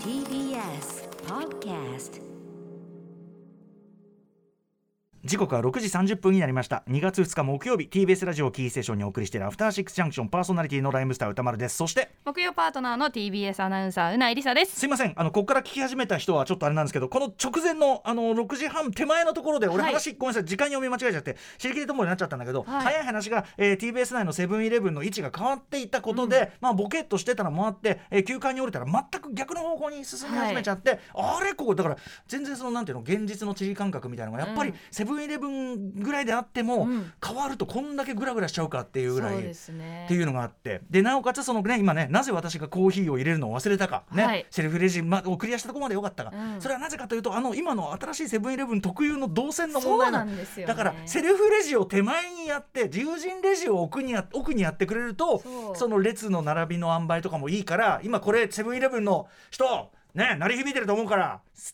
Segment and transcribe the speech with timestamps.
[0.00, 2.20] TBS Podcast
[5.24, 6.84] 時刻は6時30分になりました。
[6.88, 11.76] 2月2日木曜日 TBS ラジオキーステーションにお送りしているアフターシックスジャンクションパーソナリティのライムスター歌丸です。
[11.76, 14.78] そして木曜パートナーの TBS アナウンサーうないりさです。
[14.78, 15.14] すいません。
[15.16, 19.92] あのここから聞き始めた人はちょっとあれなんですけどこの直前のあの6時半手前のところで俺はい。
[19.94, 20.44] 話、ごめんなさい。
[20.44, 22.84] 時間読み間違えちゃって尻切りともになっちゃったんだけど、はい。
[22.84, 31.54] 早い話が、えー TBS 内のセブンイレブンの位置が変わっていったことで、まあボケっとしてたのもあって、えー休館に降りたら全く逆の方向に進み始めちゃって、あれ？
[31.54, 31.96] ここだから
[32.28, 34.76] 全然そのなんていうの現実の地理感覚みたいなのがやっぱりうん。
[34.92, 37.12] セブンイレブンぐらいであっても、うん。
[37.24, 39.42] 変わるとこんだけグラグラしちゃうかっていうぐらい。
[39.42, 39.52] ね。
[40.04, 40.82] っていうのがあって。
[40.90, 44.04] でなおかつそのね今ねなぜ私がコーヒーを入れるのを忘れたか。
[44.12, 44.46] ね、はい。
[44.50, 46.60] セルフレジまをクリアしたところまでよかったが、うん。
[46.60, 55.42] それはなぜかというとあの今の新しいセブンイレブン特有の動線の問題なんんですよ、ね、だからセルフレジを手前にやって友人レジを奥にや奥にやってくれると
[55.74, 61.72] その列の並びの塩梅とかもいいから今これセブンイレブンの人ね鳴り響いてると思うからセ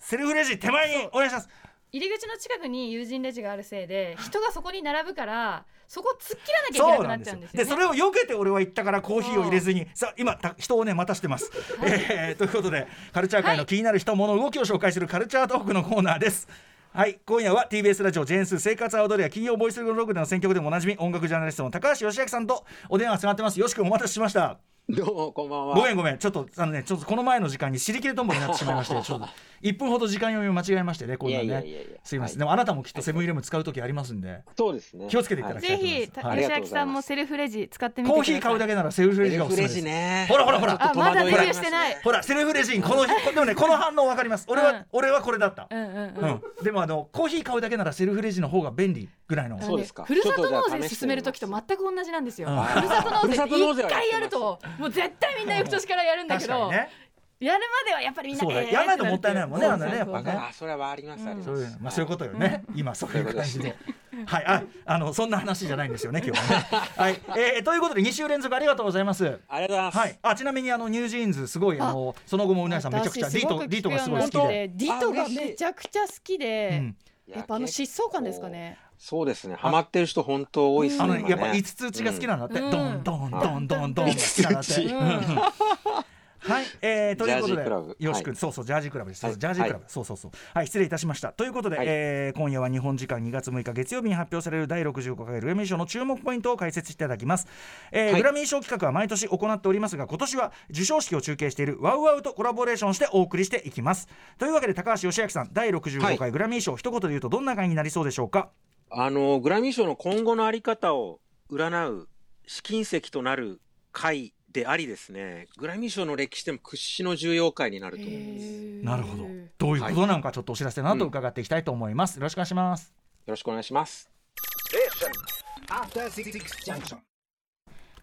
[0.00, 1.48] セルフレジ手前にお願いします
[1.92, 11.50] 入り口の近くに友人レジがあるせいで人がそこに並ぶからそこを突っ切らなきゃいけなくなっちゃうんですよ、ね、でそれを避けて俺は言ったからコーヒーを入れずにさあ今た人をね待たしてます、
[11.82, 16.48] えーということでカルチャー界の気になる人物動きを紹介するカルチャートークのコーナーです。
[16.92, 17.18] はい。
[17.26, 23.60] 今夜は TBS ラジオジェーンス生活アウトドア金曜ボイスログでの選曲でもおなじみ音楽ジャーナリストの高橋義明さんとお電話つながってます。
[23.60, 24.58] よし君お待たせしました
[24.96, 25.74] どうもこんばんは。
[25.74, 26.18] ごめんごめん。
[26.18, 29.26] ちょっとあのねちょっとこの前の時間に尻切れとんぼになってしまいまして ちょっと
[29.62, 31.44] 1分ほど時間読みを間違えましてねこんなね。
[31.44, 31.98] いやいやいやいや。
[32.04, 32.38] すいません、はい。
[32.38, 35.08] でもあなたもきっとセブンイレブン使う時ありますんでそうですね。
[35.08, 38.32] 気をつけていただきたいぜひ吉明さんもセルフレジ使ってみてください。
[38.32, 40.26] コーヒー買うだけならセルフレジがおすすめセルフレですジね。
[40.30, 40.90] ほらほらほら。
[40.90, 41.70] あまだデビューしてい。
[41.72, 42.00] ない。
[42.04, 42.82] ほらセルフレジン。
[42.82, 44.46] このでもねこの反応わかります。
[44.48, 44.86] 俺は、うん。
[44.92, 49.60] 俺はこれだった、うんうんでもあのコーヒー買うだけならセルフレジの方が便利ぐらいの。
[49.60, 50.04] そうですか。
[50.04, 57.06] ふるさと納税進める時と全く同じなんですよ、うんふるさと納税一回やると もう絶対みんな翌年からやるんだけど、確かにね
[57.38, 61.46] やるまではやっぱりみんなそうだえーやらないともったいないもんねってなんだねやっぱねあ、それはありますあります。
[61.46, 63.76] そういうまあそういうことよね、 今そういう感じで。
[64.24, 66.66] はい、あ、あのそんな話じゃないんですよね、今日はね。
[66.96, 69.26] はい、えー、ということで2週連続ありがとうございます。
[69.26, 69.98] ありがとうございます。
[69.98, 74.70] はい、あちなみにあの NewJeans すごいあのその後もうなぎさんめちゃくちゃ Ditto、Ditto がすごい好きで。
[74.74, 76.94] Ditto がめちゃくちゃ好きで、
[77.28, 78.78] やっぱあの疾走感ですかね。
[78.98, 79.54] そうですね。
[79.56, 81.04] ハマってる人本当多いですね。
[81.04, 82.70] あのやっぱ五つ打ちが好きなんだって、うん。
[82.70, 84.06] ドンドンドンドンドン。
[84.06, 85.26] 五つ打ちうん
[86.46, 88.28] はい、えー、ということでよしく。
[88.28, 88.36] ん、はい。
[88.36, 90.30] そうそうジャージークラブです、ジャージークラブ、はそうそうそう。
[90.54, 91.32] はい失礼いたしました。
[91.32, 91.86] ということで、はい。
[91.88, 97.48] えー今夜は日本時間2月6日月曜日に発表される第65回グラミー賞の注目ポイントを解説していただきます、
[97.90, 98.20] えーはい。
[98.20, 104.08] グラミー賞企画は毎年行っておりますが今年は授賞式を中継しているワウワウとコラボレーションしてお送りしていきます。
[104.38, 108.50] というわけで高橋義明さん第65回グラミー賞、一言で言うとどんな回になりそうでしょうか？
[108.90, 111.20] あのグラミー賞の今後のあり方を
[111.50, 112.08] 占う
[112.46, 113.60] 試金石となる
[113.92, 115.48] 会でありですね。
[115.58, 118.46] グラミー賞の歴史でも屈指の重要会になると思います。
[118.46, 119.24] よなるほど
[119.58, 122.94] どういうことなのかちょっとお知らせなど伺っていきたいと思います、よろしくお願いします
[123.26, 124.10] ろしくお願いします。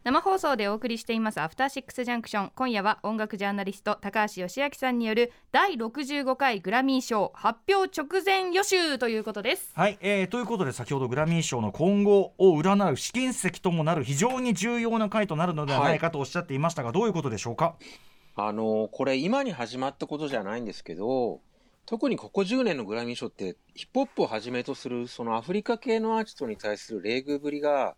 [0.03, 9.71] 生放送でお送りしていますアフターシックスジャンクション今夜は音楽ジャーナリスト高橋義明さんによる第65回グラミー賞発表直前予習ということです。
[9.75, 17.75] はい、えー、ということで先ほどグラミー賞の今後を占う試金石ともなる非常に重要な回となるのではないかとおっしゃっていましたが、どういうことでしょうか？
[18.35, 21.39] あのこれ今に始まったことじゃないんですけど
[21.85, 27.95] 特にここ10年のグラミー賞ってヒップホップをはじめとするそのアフリカ系のアーティストに対する冷遇ぶりが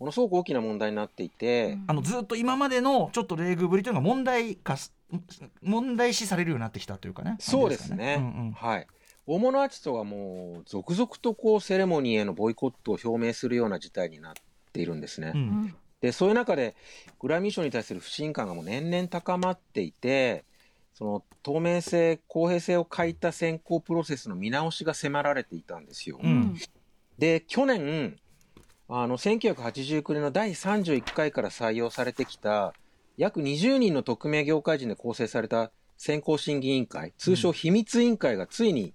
[0.00, 4.94] ものすごく大きな問題になっていて、あのずっと今までのちょっと冷遇ぶりというのが問題化す
[5.62, 7.36] 問題視されるようになってきたというかね。
[7.38, 8.52] そうですね、感じかうんうん。
[8.52, 8.86] はい。
[9.26, 14.32] 大物アーティストがもう続々とこうセレモニーへのボイコットを表明するような事態になっ
[14.72, 15.74] ているんですね、うん。
[16.00, 16.74] でそういう中で
[17.18, 20.44] グラミー賞に対する不信感がもう年々高まっていて
[20.94, 26.18] その透明性公平性を欠いた選考プロセスの見直しが迫られていたんですよ。
[26.22, 26.56] うん。
[27.18, 28.18] で去年
[28.92, 32.74] あの1989年の第31回から採用されてきた
[33.16, 38.92] 約20人の匿名業界人で構成された選考審議委員会通称秘密委員会がついに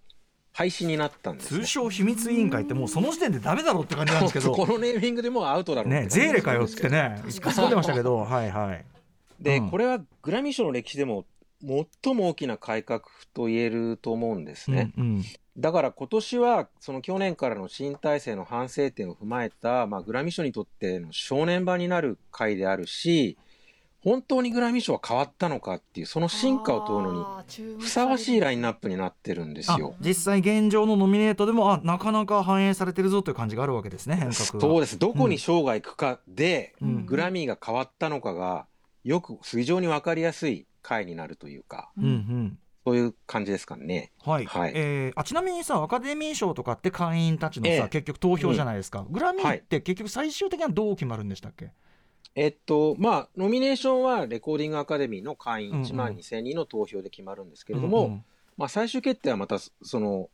[0.51, 1.61] 廃止になったんです、ね。
[1.61, 4.51] 通称秘密委員会ってもうその時点でダメだろうって感じなんですけど。
[4.55, 6.07] このネーミングでもうアウトだろうね。
[6.07, 8.17] ゼーレかよってね突ってましたけど。
[8.17, 8.85] はいはい。
[9.39, 9.69] で、うん。
[9.69, 11.25] これはグラミー賞の歴史でも
[11.61, 13.01] 最も大きな改革
[13.33, 14.93] と言えると思うんですね。
[14.97, 15.23] うんうん
[15.57, 23.37] だから今年はその去年からの新体制の反省点を踏まえた、まあ、グラミー賞にとっての正念場になる回であるし
[24.03, 29.95] 本当にグラミー賞は変わったのかっていうその進化を問うのにふさわしいラインナップになってるんですあよ。
[29.99, 34.99] 実際現状のノミネートでもあなかなか反映されてるぞという感じがあるわけですね変革がそうです。
[34.99, 37.05] どこに賞が行くかで、うん。
[37.07, 38.67] グラミーが変わったのかが
[39.03, 41.89] よく非常に分かりやすい回になるというか。
[41.97, 44.11] うんうんそういう感じですかね。
[44.23, 44.71] はい、はい。
[44.75, 47.89] えーあちなみにさアカデミー賞とかって会員たちのさ、ええ。
[47.89, 49.57] 結局投票じゃないですか、グラミーはい。
[49.57, 51.71] って結局最終的にはどう決まるんでしたっけ、
[52.35, 58.25] えっとまあノミネーションはレコーディングアカデミーの会員うんうん1万2000人の投票で決まるんですけれども、うんうん
[58.57, 60.29] まあ、最終決定はまたその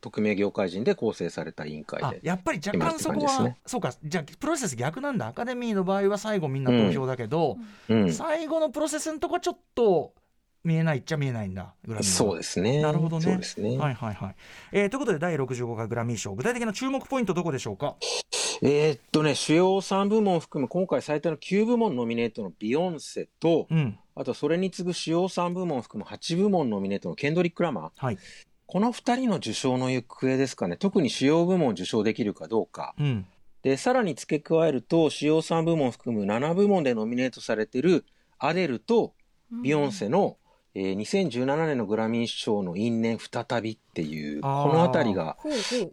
[0.00, 2.06] 匿名業界人で構成された委員会で。
[2.06, 3.94] あやっぱり若干そこは、そうか。
[4.02, 5.28] じゃあプロセス逆なんだ。
[5.28, 7.56] アカデミーの場合は最後みんな投票だけど、
[7.88, 10.12] うん、最後のプロセスのとこはちょっと
[10.64, 12.80] 見えないっちゃ見えないんだグラミーはそうですね。
[12.80, 13.78] なるほどねそうですね。
[13.78, 14.36] はいはいはい、
[14.72, 17.96] えーということで第65回グラミー賞具体的な注目ポイントどこでしょうか？
[18.64, 27.90] えーっとね、主要3部門を含む今回最多の9部門ノミネートのビヨンセと、うんあとそれに次ぐ主要3部門を含む8部門ノミネートのケンドリック・ラマー。
[27.96, 28.18] はい
[28.66, 30.78] この2人の受賞の行方ですかね。
[30.78, 32.94] 特に主要部門を受賞できるかどうか。
[32.98, 33.26] うん
[33.62, 38.04] で、さらに付け加えると、主要3部門を含む7部門でノミネートされている
[38.38, 39.14] アデルと
[39.62, 40.36] ビヨンセの、
[40.74, 45.36] えー2017年のグラミー賞の因縁再びっていう、このあたりが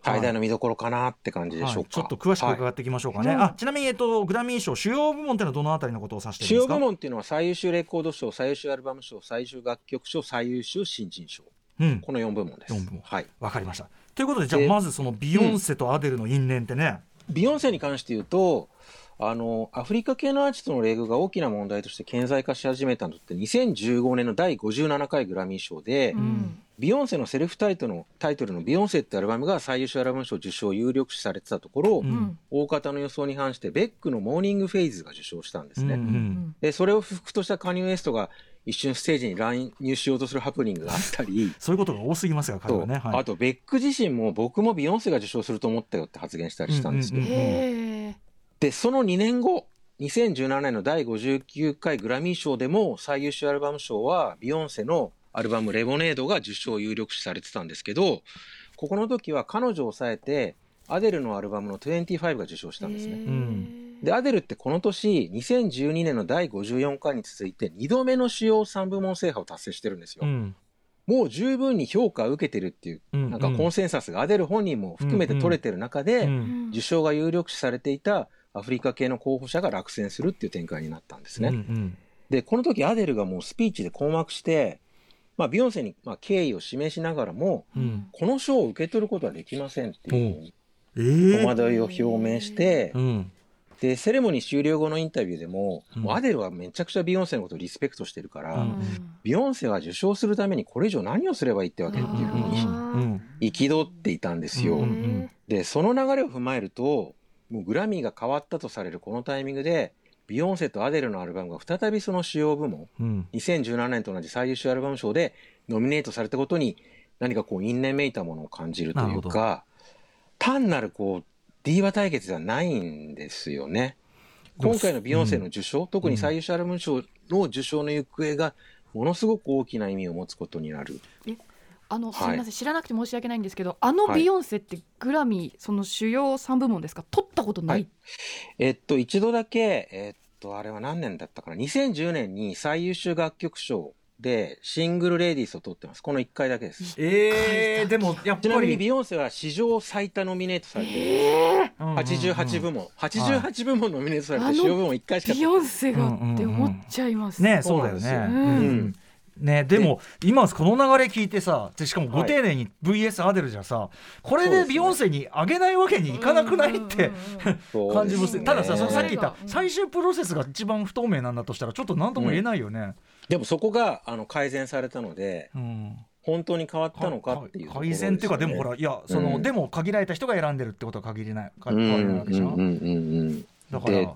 [0.04, 1.80] 最大の見どころかなって感じでしょうか。
[1.80, 3.54] はい、ちょっと詳しく伺っていきましょうかね、はいあ。
[3.58, 6.74] ちなみに、えっと、グラミー賞主要部門っていうのはどのあたりのことを指して主要るんですか？
[6.76, 11.44] 部門っていうのは最優秀レコード賞、最優秀アルバム賞、最優秀楽曲賞、最優秀新人賞。
[11.80, 12.00] うん。
[12.00, 12.74] この4部門です。
[12.74, 13.02] 四部門。
[13.04, 13.26] はい。
[13.40, 13.90] わかりました。
[14.16, 17.00] ということでじゃあでまずそのビヨンセとアデルの因縁ってね、
[17.30, 18.70] ビヨンセに関して言うと、
[19.22, 26.58] あの、アフリカ系のアーティストの冷遇が大きな問題として顕在化し始めたのって2015年の第57回グラミー賞で、うん。
[26.80, 32.40] ビヨンセのセルフタイトルのタイトルのビヨンセってアルバムが最優秀アルバム賞受賞を有力視されてたところ、うん。
[32.50, 35.96] 大方の予想に反してベックの Morning Phaイズが受賞したんですね。
[35.96, 38.30] うんうんで、それを不服としたカニエ・ウエストが
[38.66, 48.29] 一瞬ステージに乱入しようとするハプニングがあったり、 そういうことが多すぎますが彼とはね、はい、あとベック自身も僕もビヨンセが受賞すると思ったよって発言したりしたんですけど、うんうんへえ
[48.60, 49.68] で、その2年後、
[50.02, 58.22] 2017年の第59回グラミー賞でも最優秀アルバム賞はビヨンセのアルバムレモネードが受賞有力視されてたんですけど、
[58.76, 60.56] ここの時は彼女を抑えて
[60.88, 63.16] アデルのアルバムの25が受賞したんですね。
[63.16, 64.02] ん。
[64.02, 70.26] で、アデルってこの年、2012年の第54回に続いて2度目の主要3部門制覇を達成してるんですよ。
[70.26, 70.56] うん。
[71.06, 73.30] もう十分に評価を受けてるっていう、うん。
[73.32, 76.70] なんかコンセンサスがアデル本人も含めて取れてる中で、うん。
[76.72, 81.50] 受賞が有力視されていたアフリカ系の候補者が落選するっていう展開になったんですね。
[81.50, 81.98] うんうん。
[82.30, 84.80] で、この時アデルがもうスピーチで困惑して、
[85.38, 88.08] まあ、ビヨンセにまあ敬意を示しながらも、うん。
[88.12, 90.42] この賞を受け取ることはできませんっていうふう。
[90.42, 90.54] に
[90.98, 91.42] えー？
[91.42, 93.32] 戸惑いを表明して、うん。
[93.80, 96.02] で、セレモニー終了後のインタビューでも、うん。
[96.02, 98.82] もうアデルはめちゃくちゃビヨンセのことをリスペクトしてるから、うん。
[99.24, 103.22] ビヨンセは受賞するためにこれ以上何をすればいいってわけっていうふううんにうん。
[103.40, 104.86] 憤っていたんですよ。
[105.48, 107.16] で、その流れを踏まえると、
[107.50, 109.94] もうグラミーが変わったとされるこのタイミングで、
[110.28, 115.34] ビヨンセとアデルのアルバムが再びその主要部門、うん2017年と同じ最優秀アルバム賞で
[115.68, 116.78] ノミネートされたことに
[117.20, 119.64] 何かこう因縁めいたものを感じるというか、
[120.38, 121.24] 単なるこう、
[121.64, 123.98] ディーバ対決ではないんですよね。
[124.58, 128.54] 今回のビヨンセの受賞、特に最優秀アルバム賞の受賞の行方が
[128.94, 131.00] ものすごく大きな意味を持つことになる。
[131.90, 132.28] あのはい。
[132.28, 137.04] すみません知らなくて申し訳ないんですけどあのビヨンセってグラミーその主要3部門ですか？
[137.12, 137.88] 取ったことない、
[138.60, 146.04] えっと、一度だけ、えっと、あれは何年だったかな？2010年に最優秀楽曲賞でシングルレディースを取ってます。
[146.04, 146.94] この1回だけです。
[146.98, 148.42] えー、でもやっぱり。
[148.42, 151.00] ちなみにビヨンセは史上最多ノミネートされてる。
[151.00, 152.88] えうんうんうん88部門。
[152.98, 158.02] 88部門ノミネートされて、主要部門1回しかビヨンセがって思っちゃいます、ねそうだよね。
[158.02, 158.30] そうなん。
[158.30, 158.44] ですよう
[158.88, 158.96] ん
[159.40, 163.90] ねでも今この流れ聞いてさでしかもご丁寧に VS アデルじゃさ、
[164.22, 167.12] これでビヨンセにあげないわけにいかなくないって
[167.94, 168.38] 感じもす。
[168.38, 172.96] る、たださそのさっき言ったうん最終プロセスが一番不透明なんだとしたらちょっと何とも言えないよね。
[173.28, 175.98] でもそこがあの改善されたので、うん。
[176.22, 182.32] 本当に変わったのかっていうところ改善っていうかでもほらいやその、うんでも限られた人が選んでるってことは限りないらないわけ
[183.72, 184.10] だからで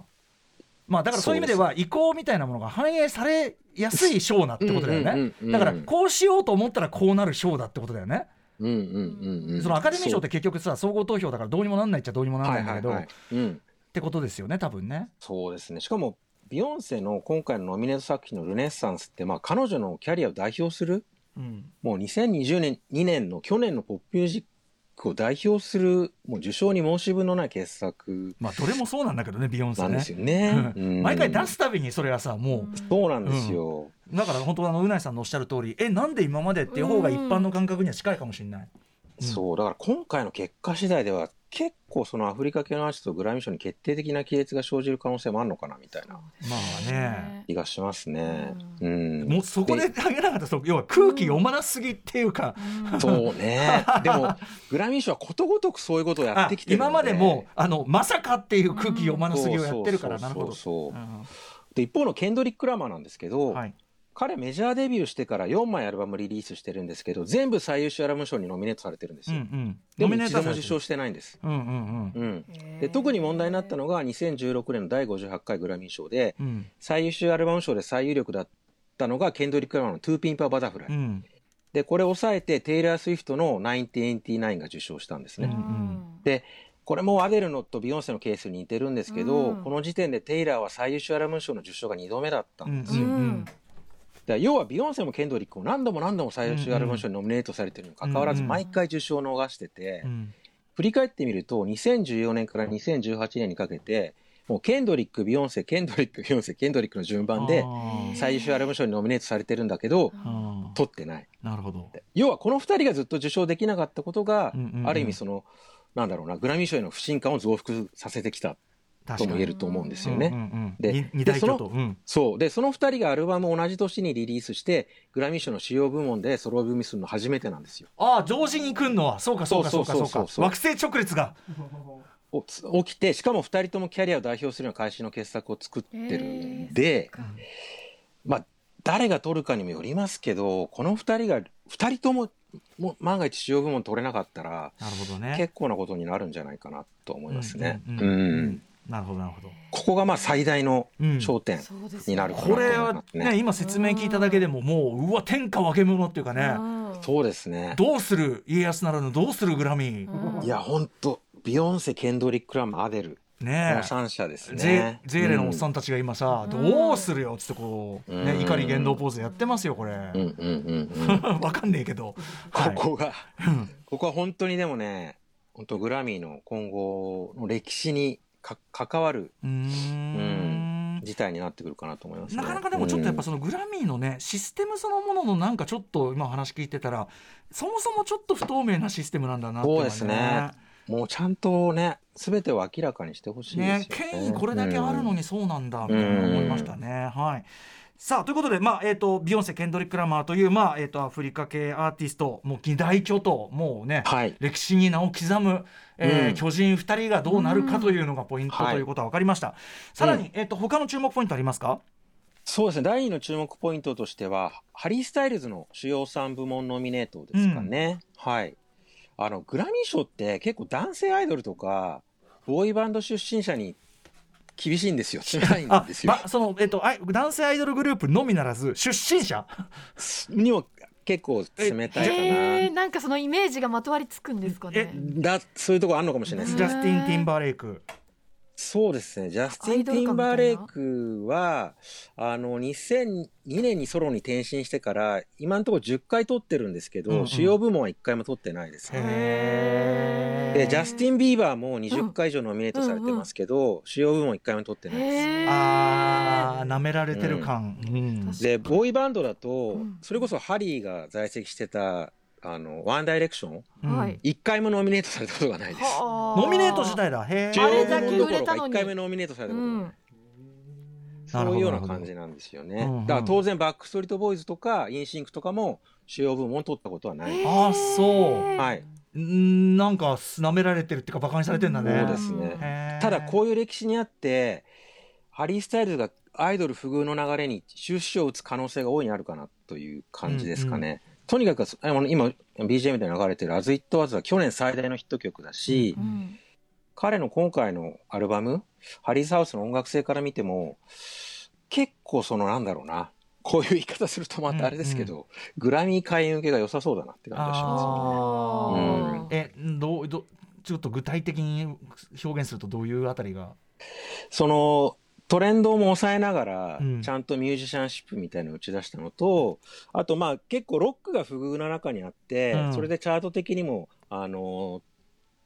[0.88, 5.32] まあだからそういう意味では移行みたいなものが反映されやすい賞なってことだよね。
[5.52, 8.28] だからこうしようと思ったらこうなる賞だってことだよね、
[8.60, 13.52] うんうんうんうんそのアカデミー賞って結局さ総合投票だからどうにもなんないっちゃどうにもなんないんだけど、はいはいはいうん。
[13.54, 15.10] ってことですよね多分ね。
[15.20, 15.80] そうですね。
[15.80, 16.18] しかも、
[16.50, 21.06] ビヨンセの今回のノミネート作品のルネッサンスって、まあ彼女のキャリアを代表する、
[21.38, 21.66] うん。
[21.84, 24.44] もう2020年、2年の去年のポップミュージッ
[24.96, 29.88] クを代表する、もう受賞に申し分のない傑作まあどれもそうなんだけどねビヨンセね。
[29.88, 30.74] なんですよね。
[30.76, 30.84] うん。
[30.84, 31.04] うん。
[31.04, 33.92] 毎回出すたびにそれはさもそうなんですよ。
[34.12, 38.68] うだから本当あのうないさんのおっしゃる通りえなんで今までっていう方が一般の感覚には近いかもしれない、
[39.22, 39.28] うん。
[39.28, 46.22] そう、だから今回の結果次第では結構そのアフリカ系のアーティストとグラミー賞に決定的な亀裂が生じる可能性もあるのかなみたいなま
[46.88, 48.56] あね気がしますね。
[48.82, 49.28] うん。
[49.30, 52.56] もうそこであげなかったと要は空気読まなすぎっていうか、
[53.00, 53.86] そうね。
[54.02, 54.36] でも、
[54.72, 60.46] グラミー賞はことごとくそういうことをやあってきて今までもあのまさかっていう空気読まなすぎをやってるから、なるほど。
[60.48, 61.24] そうそうそううん
[61.76, 63.74] で、一方のケンドリック・ラマーなんですけど、はい。
[64.14, 69.38] 彼メジャーデビューしてから4枚アルバムリリースしてるんですけど、全部最優秀アルバム賞にノミネートされてるんですよ。
[69.38, 69.80] うんうん。
[69.98, 70.56] でもノミネートされてる。
[70.56, 71.40] 一度も受賞してないんです。
[71.44, 72.46] うんうんうん。
[72.56, 72.80] うん。
[72.80, 76.66] で特に問題になったのが2016年の第58回グラミー賞でうん。
[76.80, 78.48] 最優秀アルバム賞で最有力だっ
[78.98, 81.24] たのがケンドリック・ラマーの「トゥーピンパー・バタフライ」うん。
[81.74, 86.44] でこれを抑えてテイラー・スウィフトの「1989」が受賞したんですね、うんで
[86.86, 89.64] これもアデルのとビヨンセのケースに似てるんですけど、うん。
[89.64, 93.12] この時点でテイラーは最優秀アルバム賞の受賞が2度目だったんですよ、うん。
[93.12, 93.46] うん
[94.26, 100.34] で要はビヨンセもケンドリックも何度も何度も最優秀アルバム賞にノミネートされてるにもかかわらず毎回受賞を逃してて、うん。
[100.76, 104.16] 振り返ってみると2014年から2018年にかけて
[104.48, 107.64] もうケンドリックビヨンセケンドリックビヨンセケンドリックの順番で
[108.16, 110.12] 最優秀アルバム賞にノミネートされてるんだけど
[110.74, 111.28] 取ってない。
[111.42, 111.90] なるほど。
[112.16, 114.54] 要はこの2人がずっと受賞できなかったことが、
[114.86, 115.44] ある意味その
[115.96, 118.58] なんだろうなグラミー賞への不信感を増幅させてきた
[119.06, 120.28] とも言えると思うんですよね。
[120.28, 121.56] うんうんうんでで頭。
[121.56, 127.90] うんそうでその2人がアルバムを同じ年にリリースしてグラミー賞の主要部門でソロ組するの初めてなんですよ。
[127.98, 131.36] ああ同時に来んのはそうかそうかそうかそうか惑星直列が。
[132.34, 137.12] 起きてしかも2人ともキャリアを代表するような会社の傑作を作ってるんで、
[138.26, 138.46] まあ
[138.84, 142.32] 誰が取るかにもよりますけどこの2人が2人とも
[142.78, 145.36] もう万が一主要部門取れなかったらなるほどね。
[145.38, 147.82] 結構なことになるんじゃないかなと思いますね。
[147.88, 149.50] うんうんうんうんなるほどなるほど。
[149.72, 151.60] ここがまあ最大の焦点
[152.08, 153.32] になるかなとこ思いれはね。
[153.32, 156.56] ね今説明聞いただけでももううわ天下分け物っていうかね。
[157.02, 157.74] そうですね。
[157.78, 160.46] どうする家康ならぬどうするグラミー。
[160.46, 164.56] いや本当ビヨンセケンドリック・ラマーアデルこねの三社ですえ。
[164.56, 165.02] ゼね。
[165.06, 165.72] ゼーレのおっさん。
[165.72, 171.40] んたちが今さ、どうするよっつってこう、ねうん怒り言動ポーズやってますよこれ、うんうんうんうん。
[171.42, 172.16] わかんねえけど、
[172.52, 173.14] はいここが、
[173.86, 175.18] ここは本当にでもね、
[175.54, 181.02] 本当グラミーの今後の歴史にか関わるうーん。
[181.04, 182.42] 事態になってくるかなと思いますね。
[182.42, 183.24] なかなかでもちょっとやっぱうん。
[183.24, 187.08] そのグラミーのねシステムそのもののなんかちょっと今話聞いてたら
[187.52, 190.52] そもそもちょっと不透明なシステムなんだなっていうのはそうですね。
[190.88, 193.80] もうちゃんとね、すべてを明らかにしてほしいですねよ。
[193.80, 193.86] ね。
[193.90, 197.10] 権威これだけあるのにそうなんだみたいな思いましたね。
[197.14, 197.46] はい。
[197.98, 204.36] さあということで、まあえー、とビヨンセケンドリック・ラマーという、まあえー、とアフリカ系アーティストもう二大巨頭もうね、はい。
[204.40, 205.64] 歴史に名を刻む、
[205.98, 208.74] えーうん巨人2人がどうなるかというのがポイントはい。
[208.74, 209.56] ということは分かりました、
[209.94, 211.80] さらに、えー、と他の注目ポイントありますか？
[212.46, 212.82] そうですね。
[212.84, 218.58] 第2の注目ポイントとしてはハリー・スタイルズの主要3部門ノミネートですかね、はい。
[219.18, 222.02] あのグラミー賞って結構男性アイドルとか
[222.46, 223.76] ボーイバンド出身者に
[224.56, 225.22] 厳しいんですよ。
[225.34, 229.48] 冷たいんあですよ、ま、その、えっと、男性アイドルグループのみならず出身者？
[230.30, 230.68] にも
[231.06, 234.92] 結構冷たいかな、えー、なんかそのイメージがまとわりつくんですかね。
[234.96, 236.58] だそういうとこあるのかもしれないです。
[236.58, 237.82] ねジャスティン・ティンバーレイク
[238.64, 239.30] そうですね。
[239.30, 241.76] ジャスティン・ティンバーレイクは
[242.16, 247.28] あの2002年にソロに転身してから今のところ10回取ってるんですけど、うんうん。
[247.28, 249.02] 主要部門は1回も取ってないですね。
[249.04, 255.50] へでジャスティン・ビーバーも20回以上ノミネートされてますけど、主要部門1回も取ってないです。
[255.50, 258.32] あー舐められてる感、うん。
[258.32, 259.98] でボーイバンドだと、ん。
[260.02, 262.14] それこそハリーが在籍してた
[262.46, 263.64] あの One Direction？
[263.84, 264.20] うんはい。
[264.24, 265.84] 1回もノミネートされたことがないです。
[265.84, 269.82] はあノミネート自体だへえあれだけ売れたのに1回目ノミネートされたことがない。
[269.82, 269.94] うん
[271.26, 272.84] そういうような感じなんですよね。
[272.84, 277.46] うんうんだから当然 Backstreet Boys とかインシンクとかも主要部門を取ったことはない。
[277.46, 278.04] ああそ
[278.54, 278.84] うはい。
[279.16, 283.00] うんなんか舐められてるっていうかバカにされてんだねそうですね。
[283.02, 284.64] ただこういう歴史にあって
[285.32, 291.02] ハリー・スタイルズがアイドル不遇の流れに終止符を打つ可能性が大いにあるかなという感じですかね。
[291.28, 296.40] とにかくあの今 BGM で流れてる「As It Was」は去年最大のヒット曲だし、うん。
[296.96, 298.64] 彼の今回のアルバム
[299.02, 300.78] 「ハリーズ・ハウス」の音楽性から見ても
[301.68, 303.12] 結構そのなんだろうな
[303.42, 305.28] こういう言い方するとまたあれですけど、
[305.58, 307.84] グラミー会員受けが良さそうだなって感じがします。
[307.84, 308.78] よ
[309.18, 309.20] ね。
[309.20, 310.28] あーえどうど
[310.64, 311.66] ちょっと具体的に
[312.24, 313.56] 表現するとどういうあたりが？
[314.30, 314.98] その
[315.34, 319.58] トレンドも抑えながらうん、ちゃんとミュージシャンシップみたいなのを打ち出したのと、
[319.92, 322.74] あとまあ結構ロックが不遇な中にあって、うん。
[322.74, 324.84] それでチャート的にも、あの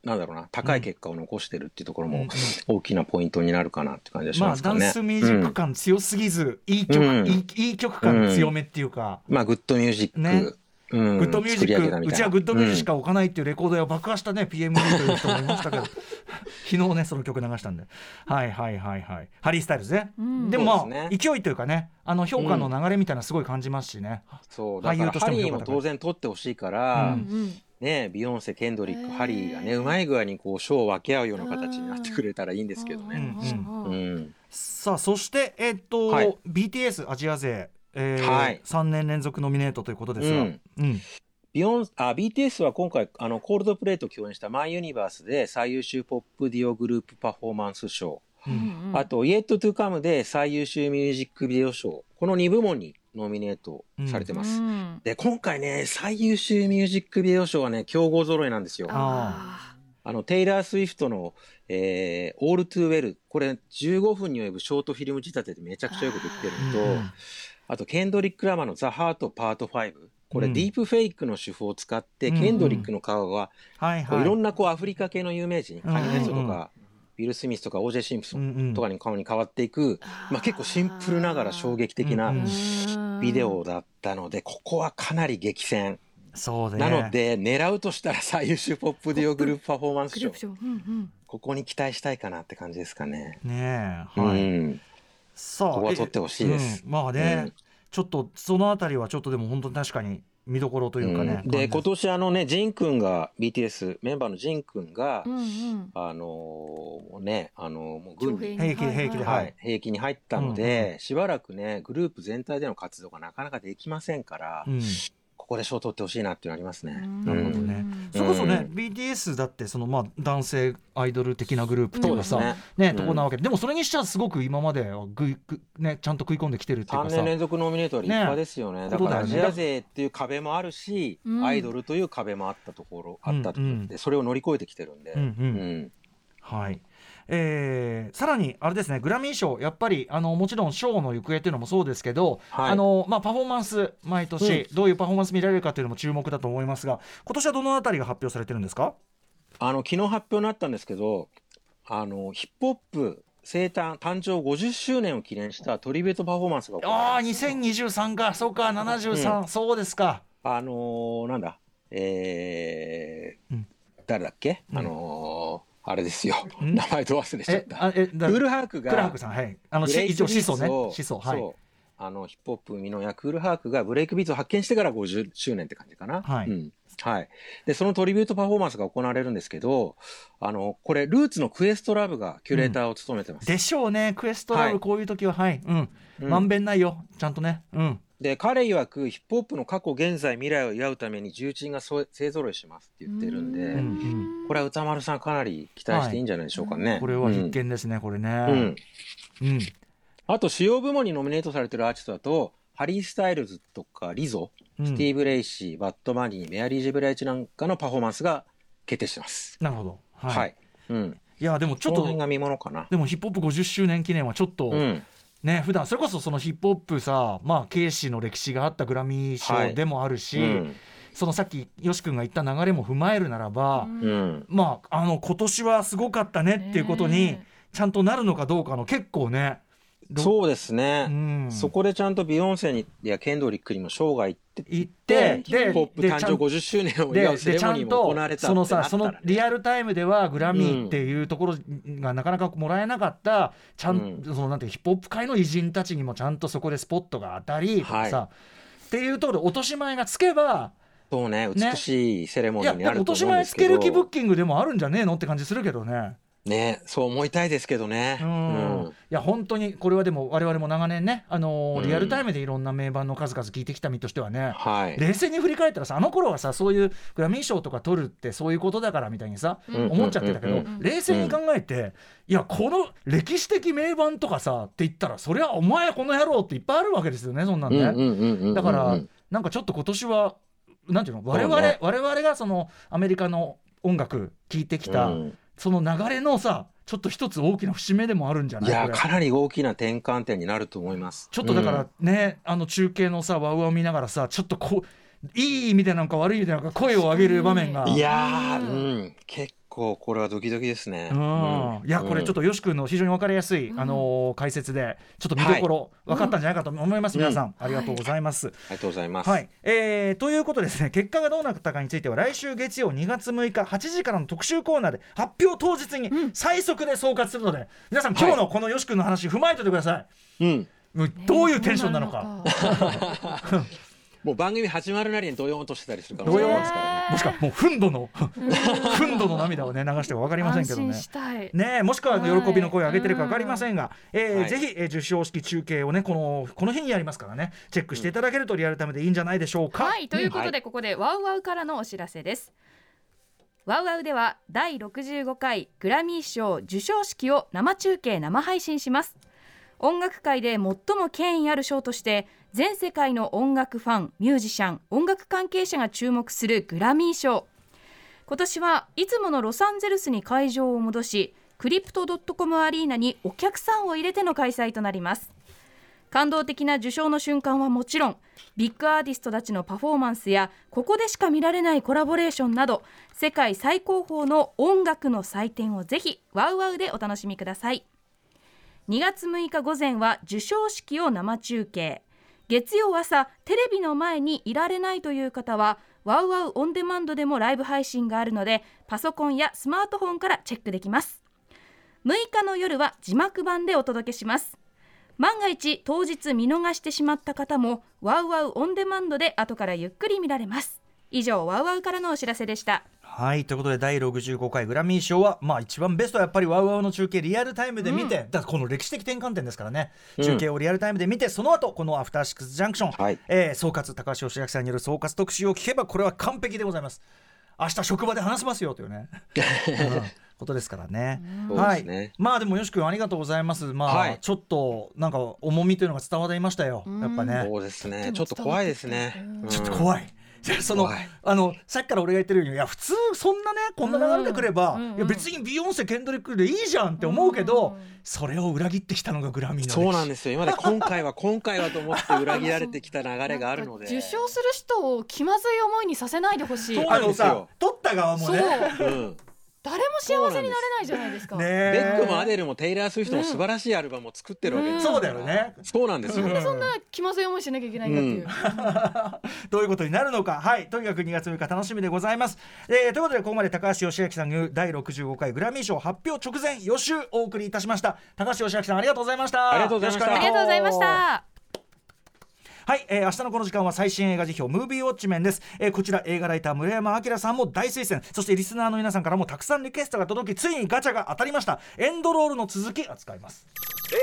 [0.03, 2.24] なんだろうな、高い結果を残してるっていうところもうん。
[2.24, 2.29] うん
[2.67, 4.79] 大きなポイントになるかなって感じがしまあますかね。
[4.82, 7.25] ダンスミュージック感強すぎず、いい曲、うん。
[7.25, 15.84] いい曲感強めっていうか、まあグッドミュージック、グッドミュージック、うちはグッドミュージックしか置かないっていうレコード屋を爆破したね、PMD という人もいましたけど、
[16.70, 17.84] 昨日ね、その曲流したんで、
[18.25, 20.12] はいはいはいはい、ハリー・スタイルズね。
[20.17, 20.50] うん。
[20.50, 21.10] でもね。
[21.12, 24.22] 勢いというかね、あの評価の流れみたいなのすごい感じますしね。
[24.50, 25.51] そうだ俳優としても評価高い。
[25.51, 27.53] ーも当然取ってほしいから、うんうん。
[27.82, 33.20] ねビヨンセケンドリックハリーがねうまい具合にこう賞を分け合うような形になってくれたらいいんですけどうね。
[33.20, 34.15] んううん。
[34.15, 34.34] ん。
[34.50, 36.38] さあ、そして、えっと、はい。
[36.48, 38.62] BTS アジア勢、えーはい。
[38.63, 40.62] 3年連続ノミネートということですが、うん。
[40.77, 41.01] うん。
[41.54, 48.92] ビヨンあ BTS は今回あのコールドプレイと共演した「My Universe」で最優秀ポップデュオグループパフォーマンス賞、うん。
[48.94, 52.06] あと「Yet to Come」で最優秀ミュージックビデオ賞。
[52.20, 54.62] この2部門にノミネートされてます。
[54.62, 55.01] うん。
[55.04, 58.89] で今回ね最優秀ミュージックビデオ賞はね強豪揃いなんですよ。
[58.92, 61.34] ああのテイラー・スウィフトの
[61.68, 67.12] 「えー、All Too Well」これ15分に及ぶショートフィルム仕立てでめちゃくちゃよくできてるのと、うん
[67.68, 69.94] あとケンドリック・ラマーの「ザ・ハートパート5」
[70.30, 74.22] これうんディープフェイクの手法を使って、うんケンドリックの顔がはいはい。
[74.22, 76.70] いろんなこうアフリカ系の有名人、うんカニウェストとうんか、
[77.16, 80.00] ビル・スミスとかオージェ・シンプソンとかに顔に変わっていく、
[80.32, 82.34] まあ、結構シンプルながら衝撃的な
[83.22, 86.00] ビデオだったのでここはかなり激戦。
[86.34, 86.78] そうね。
[86.78, 90.32] なので狙うとしたら最優秀ポップデュオグループパフォーマンス賞
[91.26, 93.40] ここに期待したいかなって感じですかね。
[93.44, 94.42] ねえ、はい。
[94.42, 94.82] うん
[95.38, 96.82] さあ、ここは取ってほしいです。
[96.84, 96.91] えうん。
[96.91, 97.53] まあね、うん。
[97.91, 101.41] ちょっとそのあたりはちょっとでも本当に確かに見どころというかね。
[101.46, 101.51] うん。
[101.51, 105.91] で今年あのねジン君が BTS メンバーのジン君が、うんうん。
[105.94, 109.50] あのーねあのーもう軍に、兵役兵役でははい。
[109.50, 114.82] い、兵役に入ったので、しばらくねグループ全体での活動がなかなかできませんから、うん
[115.48, 117.08] ここで賞取ってほしいなっていうのありますね。
[117.24, 117.86] なるほどね。
[117.86, 118.10] うん。
[118.12, 122.56] それこそね、う BTS だってそのまあ男性アイドル的なグループというかさ、ね。
[122.75, 128.89] ねとこなわけで、でもそれにしてはすごく今まではぐいぐねちゃんと食い込んできてるっていう3かさ年連続ノミネートは立派ですよね。
[128.89, 131.46] だからアジア勢っていう壁もあるし、うん。
[131.46, 135.13] アイドルという壁もあったところ、あったところで、それを乗り越えてきてるんで。
[135.13, 135.30] うんうん。
[135.30, 135.30] う
[135.77, 135.92] ん。
[136.42, 136.82] はい。
[137.27, 142.72] えーさらにあれですねグラミー賞やっぱりあのもちろん賞の行方っていうのもそうですけど、はい。
[142.72, 148.94] あのまあ、パフォーマンス毎年どういうパフォーマンス見られるかというのも注目だと思いますが今年はどのあたりが発表されてるんですか？
[149.59, 151.29] あの昨日発表になったんですけど、
[151.85, 157.46] あのヒップホップ生誕誕生50周年を記念したトリビュートパフォーマンスが行ああわれます。
[157.46, 158.33] 2023か。
[158.33, 160.22] そうか73、そうですか。
[160.44, 161.59] あのーなんだ、
[161.92, 163.68] えーうん。
[164.05, 164.77] 誰だっけ、うん。
[164.79, 166.76] あのーあれですよ、ん？
[166.76, 167.86] 名前ど忘れしちゃっえた。
[167.86, 169.58] あえだクールハークが、クラークさんはい。
[169.70, 170.70] あの一応ビーツを思想ね。
[170.70, 171.56] 思想はい。
[172.00, 176.22] あのヒップホップ生みの親クールハークがブレイクビーツを発見してから50周年って感じかな。
[176.22, 176.50] はい。
[176.50, 176.72] うん。
[177.02, 177.30] はい、
[177.66, 179.98] でそのトリビュートパフォーマンスが行われるんですけど
[180.40, 183.48] あのこれルーツのクエストラブがキュレーターを務めてます。
[183.48, 184.14] でしょうね。
[184.18, 184.80] クエストラブはい。
[184.80, 185.90] こういう時ははい、うん。
[186.22, 186.30] うん。
[186.30, 187.06] まんべんないよ。
[187.18, 187.64] ちゃんとね。
[187.72, 193.82] うんで彼曰くヒップホップの過去現在未来を祝うために重鎮がそ勢ぞろいしますって言ってるんで、うんう
[194.44, 194.48] ん。
[194.48, 196.98] これは歌丸さんかなり期待していいんじゃないでしょうかね。
[197.00, 198.75] これは必見ですね、これうん、うねん。
[199.42, 199.60] うん。
[200.25, 204.88] あと主要部門にノミネートされてるアーティストだとハリー・スタイルズとかリゾ、うん。
[204.88, 208.46] スティーブ・レイシーバッド・マニーメアリー・ジェブライチなんかのパフォーマンスが
[208.88, 209.58] 決定してます。
[209.62, 210.00] なるほど。
[210.16, 210.56] は、はい。
[210.90, 212.08] い、うん、いやでもちょっと。
[212.08, 215.03] でもヒップホップ50周年記念はちょっと、うん、
[215.48, 220.75] ね普段それこそそのヒップホップさまあケイシーの歴史があったグラミー賞でもあるし、うん、
[221.14, 229.67] そのさっきよし君が言った流れも踏まえるならば、うん、まああの今年はすごかったねっていうことにねちゃんとなるのかどうかの結構ねど
[230.15, 231.48] そうですね、うん。
[231.51, 241.55] そこでちゃんとビヨンセにいやケンドリックにも賞が行って言ってヒップホップ誕生でちゃん50周年をで祝うセレモニーも行とわれたそのさそのリアルタイムではグラミーっていうところ
[242.00, 244.35] がなかなかもらえなかったちゃん、うん。
[244.35, 248.29] そのなんてヒップホップ界の偉人たちにもちゃんとそこでスポットが当たりとかさ、は
[248.87, 250.72] っていうところで落とし前がつけば
[251.11, 253.70] そうね美しいセレモいニーになると思うんですけど。
[253.70, 256.17] 前つける気ブッキングでもあるんじゃねえのって感じするけどね。
[256.50, 258.20] ねそう思いたいですけどね。
[258.22, 258.86] うん。
[258.86, 258.90] うん。
[258.90, 261.88] いや本当にこれはでも我々も長年ね、あのーうん。
[261.88, 265.00] リアルタイムでいろんな名盤の数々聞いてきた身としてはね、はい。
[265.00, 271.94] 冷静に振り返ったらさあの頃はさそういうグラミー賞とか取るってそういうことだからみたいにさ、うん思っちゃってたけど、うんうんうん冷静に考えて、
[272.27, 277.79] いやこの歴史的名盤とかさって言ったらそりゃお前この野郎っていっぱいあるわけですよねそんなんね。
[277.79, 279.00] うんうんうんうんうんだから
[279.31, 280.36] なんかちょっと今年は
[280.88, 281.77] なんていうの我々、ね。
[281.81, 288.70] 我々がそのアメリカの音楽聴いてきた、うんその流れのさちょっと一つ大きな節目でもあるんじゃない？
[288.70, 291.27] いやかなり大きな転換点になると思います。
[291.31, 297.83] ちょっとだからね、あの中継のさワウワウ見ながらさちょっとこういい意味でなんか悪い意味でなんか声を上げる場面が。
[297.83, 298.74] うんいやーう
[299.07, 299.15] ん。
[299.25, 301.09] 結構構これはドキドキですね。
[301.13, 301.81] うん。
[301.85, 308.48] いやこれちょっとよし君の非常に分かりやすい、あのー解説でちょっと見どころ分かったんじゃないかと思います、皆さん、ありがとうございます。
[308.48, 309.29] ありがとうございます。
[309.29, 320.05] はい、えーということでですね結果がどうなったかについては来週月曜2月6日8時からの特集コーナーで発表当日に最速で総括するので、皆さん今日のこのよし君の話踏まえておいてくださ
[320.40, 320.68] い、うん。
[320.94, 322.44] もうどういうテンションなのか。
[324.27, 326.31] もう番組始まるなりにドヨーンとしてたりするから。
[326.31, 326.37] ね。
[327.09, 330.87] もしくはもう憤怒の憤怒の涙をね流しても分かりませんけどね。
[330.87, 331.50] 安心したい。
[331.53, 334.50] ねえもしくははい喜びの声を上げてるか分かりませんが、えーはい。
[334.50, 337.53] ぜひ、えー授賞式中継をねこのこの日にやりますからね。
[337.72, 339.85] チェックしていただけるとリアルタイムでいいんじゃないでしょうか。
[339.85, 340.09] はい。
[340.09, 342.51] ということで、はここでワウワウからのお知らせです。
[343.66, 349.16] ワウワウでは第65回グラミー賞授賞式を生中継生配信します。
[349.79, 350.75] 音楽界で最も
[351.11, 357.46] 権威ある賞として全世界の音楽ファンミュージシャン音楽関係者が注目するグラミー賞。
[358.25, 365.31] 今年はいつものロサンゼルスに会場を戻しクリプト .com アリーナにお客さんを入れての開催となります。
[366.10, 368.18] 感動的な受賞の瞬間はもちろん
[368.55, 372.81] ビッグアーティストたちのパフォーマンスやここでしか見られないコラボレーションなど
[373.14, 377.86] 世界最高峰の音楽の祭典をぜひワウワウでお楽しみください。
[378.88, 382.01] 2月6日午前は授賞式を生中継。
[382.48, 391.22] 月曜朝テレビの前にいられないという方はワウワウオンデマンドでもライブ配信があるのでパソコンやスマートフォンからチェックできます。
[392.05, 394.57] 6日の夜は字幕版でお届けします。
[395.18, 400.81] 万が一当日見逃してしまった方もワウワウオンデマンドで後からゆっくり見られます。
[401.09, 417.01] 以上ワウワウからのお知らせでしたはいということで第65回グラミー賞はまあ一番ベストはやっぱりワウワウの中継リアルタイムで見て、だからこの歴史的転換点ですからね、うん中継をリアルタイムで見てその後このアフターシックスジャンクション、はいえー総括高橋義明さんによる総括特集を聞けばこれは完璧でございます
[417.59, 419.07] 明日職場で話せますよというね、
[419.67, 421.20] うんことですからね。
[421.48, 422.13] そうはい。
[422.20, 423.65] まあでもよし君ありがとうございます。
[423.74, 426.83] まあ、はいちょっとなんか重みというのが伝わりましたよ。
[427.01, 427.43] やっぱね。
[427.48, 428.11] そうですね。
[428.13, 429.15] ちょっと怖いですね。
[429.41, 430.13] うんちょっと怖い。
[430.42, 430.90] じゃあその
[431.24, 440.34] あのさっきから俺が言ってるようにいや普通そんなねこんな流れてくれば、うんうんいや別にビヨンセケンドリックでいいじゃんって思うけど、それを裏切ってきたのがグラミーの歴史そうなんですよ。
[440.36, 443.86] 今まで今回は今回はと思って裏切られてきた流れがあるので。
[443.86, 446.76] 受賞する人を気まずい思いにさせないでほしい。
[446.76, 448.44] そう誰あのさ取った側もそうね。
[448.80, 449.18] うん。
[449.70, 451.36] も幸せになれないじゃないですか。
[451.36, 455.53] ねベックもアデルもテイラー・スウィフトも素晴らしいアルバムを作ってるわけですからそうだよね。
[455.64, 456.27] そうなんですよ。
[456.42, 458.27] そんな気まずい思いしなきゃいけないんだっていう。
[459.50, 462.38] どういうことになるのか、はい、とにかく2月6日楽しみでございます。
[462.68, 467.98] えーということで、ここまで高橋義明さんが第65回グラミー賞発表直前予習お送りいたしました。
[468.16, 469.51] 高橋義明さん、ありがとうございました。
[469.51, 471.37] ありがとうございましたありがとうございました
[472.68, 478.01] はい、えー明日のこの時間は最新映画辞表ムービーウォッチメンです、えーこちら映画ライター村山明さんも大推薦。
[478.14, 481.62] そしてリスナーの皆さんからもたくさんリクエストが届きついにガチャが当たりました。
[481.77, 483.48] エンドロールの続き扱います。
[483.94, 483.96] え